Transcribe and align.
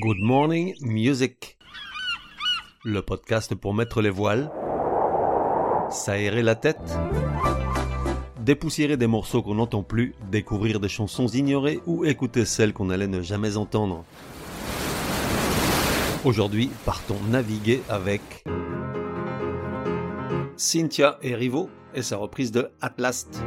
Good 0.00 0.20
Morning 0.20 0.76
Music. 0.80 1.58
Le 2.84 3.02
podcast 3.02 3.56
pour 3.56 3.74
mettre 3.74 4.00
les 4.00 4.10
voiles, 4.10 4.48
s'aérer 5.90 6.42
la 6.42 6.54
tête, 6.54 6.78
dépoussiérer 8.38 8.96
des 8.96 9.08
morceaux 9.08 9.42
qu'on 9.42 9.56
n'entend 9.56 9.82
plus, 9.82 10.14
découvrir 10.30 10.78
des 10.78 10.88
chansons 10.88 11.26
ignorées 11.26 11.80
ou 11.86 12.04
écouter 12.04 12.44
celles 12.44 12.72
qu'on 12.72 12.90
allait 12.90 13.08
ne 13.08 13.22
jamais 13.22 13.56
entendre. 13.56 14.04
Aujourd'hui, 16.24 16.70
partons 16.84 17.18
naviguer 17.28 17.82
avec 17.88 18.44
Cynthia 20.56 21.18
Erivo 21.22 21.70
et 21.94 22.02
sa 22.02 22.18
reprise 22.18 22.52
de 22.52 22.70
Atlast. 22.80 23.42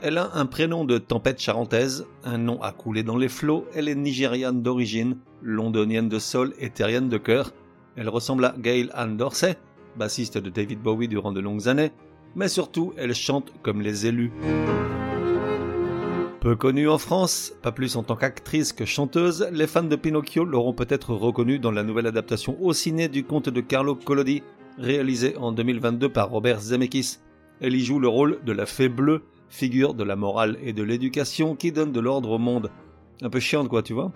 Elle 0.00 0.18
a 0.18 0.30
un 0.34 0.46
prénom 0.46 0.84
de 0.84 0.96
tempête 0.98 1.40
charentaise, 1.40 2.06
un 2.22 2.38
nom 2.38 2.62
à 2.62 2.70
couler 2.70 3.02
dans 3.02 3.16
les 3.16 3.28
flots, 3.28 3.66
elle 3.74 3.88
est 3.88 3.96
nigériane 3.96 4.62
d'origine, 4.62 5.16
londonienne 5.42 6.08
de 6.08 6.20
sol 6.20 6.54
et 6.60 6.70
terrienne 6.70 7.08
de 7.08 7.18
cœur. 7.18 7.52
Elle 7.96 8.08
ressemble 8.08 8.44
à 8.44 8.54
Gail 8.56 8.90
Ann 8.94 9.16
Dorsey, 9.16 9.56
bassiste 9.96 10.38
de 10.38 10.50
David 10.50 10.80
Bowie 10.80 11.08
durant 11.08 11.32
de 11.32 11.40
longues 11.40 11.66
années, 11.66 11.90
mais 12.36 12.46
surtout 12.46 12.92
elle 12.96 13.12
chante 13.12 13.52
comme 13.62 13.80
les 13.80 14.06
élus. 14.06 14.30
Peu 16.40 16.54
connue 16.54 16.88
en 16.88 16.98
France, 16.98 17.52
pas 17.60 17.72
plus 17.72 17.96
en 17.96 18.04
tant 18.04 18.14
qu'actrice 18.14 18.72
que 18.72 18.84
chanteuse, 18.84 19.48
les 19.50 19.66
fans 19.66 19.82
de 19.82 19.96
Pinocchio 19.96 20.44
l'auront 20.44 20.74
peut-être 20.74 21.12
reconnue 21.12 21.58
dans 21.58 21.72
la 21.72 21.82
nouvelle 21.82 22.06
adaptation 22.06 22.56
au 22.62 22.72
ciné 22.72 23.08
du 23.08 23.24
conte 23.24 23.48
de 23.48 23.60
Carlo 23.60 23.96
Collodi, 23.96 24.44
réalisé 24.78 25.36
en 25.38 25.50
2022 25.50 26.08
par 26.08 26.30
Robert 26.30 26.60
Zemeckis. 26.60 27.18
Elle 27.60 27.74
y 27.74 27.84
joue 27.84 27.98
le 27.98 28.06
rôle 28.06 28.38
de 28.44 28.52
la 28.52 28.66
fée 28.66 28.88
bleue, 28.88 29.24
figure 29.48 29.94
de 29.94 30.04
la 30.04 30.16
morale 30.16 30.58
et 30.62 30.72
de 30.72 30.82
l'éducation 30.82 31.54
qui 31.54 31.72
donne 31.72 31.92
de 31.92 32.00
l'ordre 32.00 32.30
au 32.30 32.38
monde. 32.38 32.70
Un 33.22 33.30
peu 33.30 33.40
chiante 33.40 33.68
quoi, 33.68 33.82
tu 33.82 33.94
vois 33.94 34.12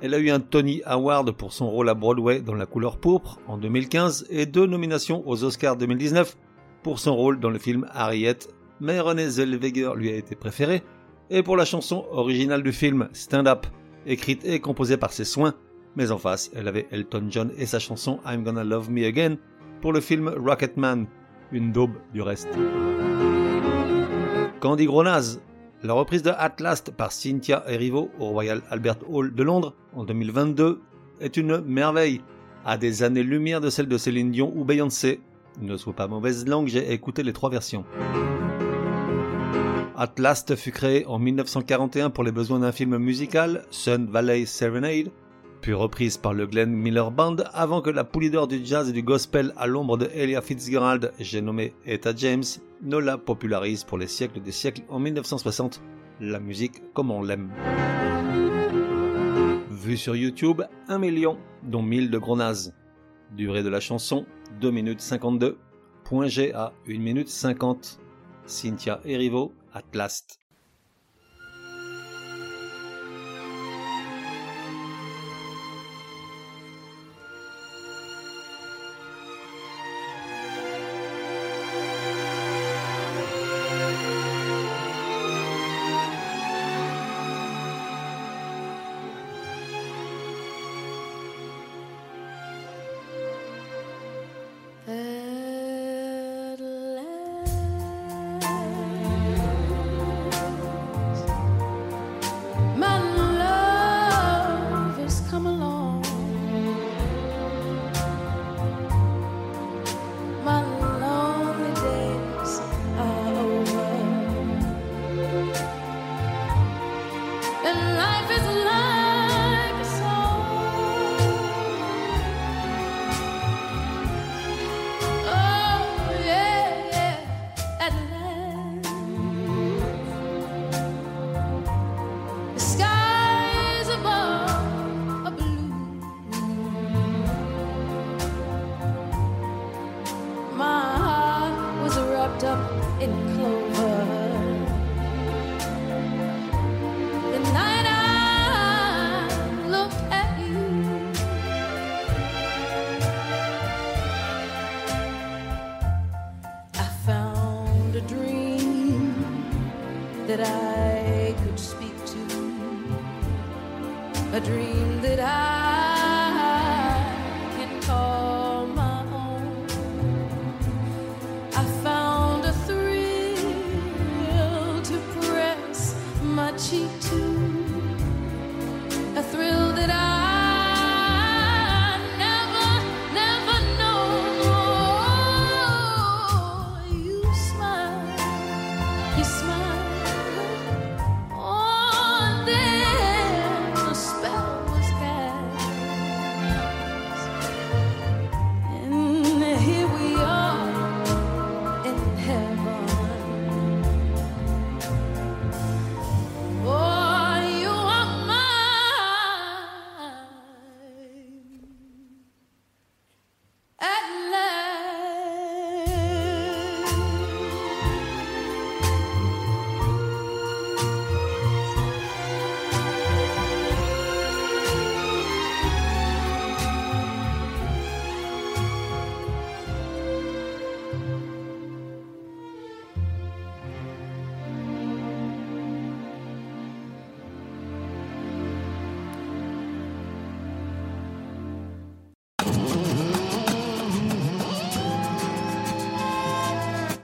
Elle 0.00 0.14
a 0.14 0.18
eu 0.18 0.30
un 0.30 0.40
Tony 0.40 0.82
Award 0.84 1.32
pour 1.32 1.52
son 1.52 1.70
rôle 1.70 1.88
à 1.88 1.94
Broadway 1.94 2.40
dans 2.40 2.54
La 2.54 2.66
couleur 2.66 2.98
pourpre 2.98 3.38
en 3.46 3.58
2015 3.58 4.26
et 4.30 4.46
deux 4.46 4.66
nominations 4.66 5.22
aux 5.28 5.44
Oscars 5.44 5.76
2019 5.76 6.36
pour 6.82 6.98
son 6.98 7.14
rôle 7.14 7.40
dans 7.40 7.50
le 7.50 7.58
film 7.58 7.86
Harriet, 7.92 8.38
mais 8.80 9.00
René 9.00 9.28
Zellweger 9.28 9.94
lui 9.94 10.10
a 10.10 10.16
été 10.16 10.34
préféré, 10.34 10.82
et 11.30 11.42
pour 11.42 11.56
la 11.56 11.64
chanson 11.64 12.06
originale 12.10 12.62
du 12.62 12.72
film 12.72 13.08
Stand 13.12 13.48
Up, 13.48 13.66
écrite 14.06 14.44
et 14.44 14.60
composée 14.60 14.96
par 14.96 15.12
ses 15.12 15.24
soins, 15.24 15.54
mais 15.96 16.10
en 16.10 16.18
face, 16.18 16.50
elle 16.54 16.68
avait 16.68 16.86
Elton 16.90 17.26
John 17.28 17.52
et 17.58 17.66
sa 17.66 17.78
chanson 17.78 18.20
I'm 18.26 18.44
Gonna 18.44 18.64
Love 18.64 18.90
Me 18.90 19.04
Again 19.04 19.36
pour 19.80 19.92
le 19.92 20.00
film 20.00 20.28
Rocketman, 20.28 21.06
une 21.52 21.72
daube 21.72 21.94
du 22.12 22.22
reste. 22.22 22.48
Candy 24.60 24.86
Gronaz, 24.86 25.40
la 25.84 25.92
reprise 25.92 26.24
de 26.24 26.32
Atlast 26.36 26.90
par 26.90 27.12
Cynthia 27.12 27.62
Erivo 27.68 28.10
au 28.18 28.30
Royal 28.30 28.60
Albert 28.70 28.98
Hall 29.08 29.32
de 29.32 29.42
Londres 29.44 29.74
en 29.94 30.02
2022 30.02 30.80
est 31.20 31.36
une 31.36 31.60
merveille, 31.60 32.22
à 32.64 32.76
des 32.76 33.04
années-lumière 33.04 33.60
de 33.60 33.70
celle 33.70 33.86
de 33.86 33.96
Céline 33.96 34.32
Dion 34.32 34.52
ou 34.56 34.64
Beyoncé. 34.64 35.20
Ne 35.60 35.76
sois 35.76 35.92
pas 35.92 36.08
mauvaise 36.08 36.44
langue, 36.46 36.66
j'ai 36.66 36.92
écouté 36.92 37.22
les 37.22 37.32
trois 37.32 37.50
versions. 37.50 37.84
Atlast 39.96 40.56
fut 40.56 40.72
créé 40.72 41.06
en 41.06 41.20
1941 41.20 42.10
pour 42.10 42.24
les 42.24 42.32
besoins 42.32 42.58
d'un 42.58 42.72
film 42.72 42.98
musical, 42.98 43.64
Sun 43.70 44.06
Valley 44.10 44.44
Serenade, 44.44 45.10
puis 45.60 45.72
reprise 45.72 46.16
par 46.16 46.34
le 46.34 46.46
Glenn 46.46 46.70
Miller 46.70 47.10
Band 47.10 47.36
avant 47.52 47.80
que 47.80 47.90
la 47.90 48.04
poulidor 48.04 48.48
du 48.48 48.64
jazz 48.64 48.88
et 48.88 48.92
du 48.92 49.02
gospel 49.02 49.52
à 49.56 49.66
l'ombre 49.66 49.96
de 49.96 50.08
Elia 50.14 50.40
Fitzgerald, 50.40 51.12
j'ai 51.18 51.40
nommé 51.40 51.74
Etta 51.86 52.14
James, 52.16 52.44
ne 52.82 52.96
la 52.96 53.18
popularise 53.18 53.84
pour 53.84 53.98
les 53.98 54.06
siècles 54.06 54.40
des 54.40 54.52
siècles 54.52 54.82
en 54.88 54.98
1960, 54.98 55.82
la 56.20 56.40
musique 56.40 56.82
comme 56.94 57.10
on 57.10 57.22
l'aime. 57.22 57.50
Vue 59.70 59.96
sur 59.96 60.16
YouTube, 60.16 60.62
1 60.88 60.98
million, 60.98 61.38
dont 61.62 61.82
1000 61.82 62.10
de 62.10 62.18
gros. 62.18 62.38
Durée 63.36 63.62
de 63.62 63.68
la 63.68 63.80
chanson, 63.80 64.26
2 64.60 64.70
minutes 64.70 65.00
52. 65.00 65.58
Point 66.04 66.28
G 66.28 66.52
à 66.54 66.72
1 66.88 66.98
minute 66.98 67.28
50. 67.28 68.00
Cynthia 68.46 69.00
Erivo. 69.04 69.54
At 69.74 69.84
that 160.28 160.40
I 160.40 161.34
could 161.42 161.58
speak 161.58 161.96
to, 162.04 162.20
a 164.34 164.40
dream 164.40 165.00
that 165.00 165.20
I 165.20 165.67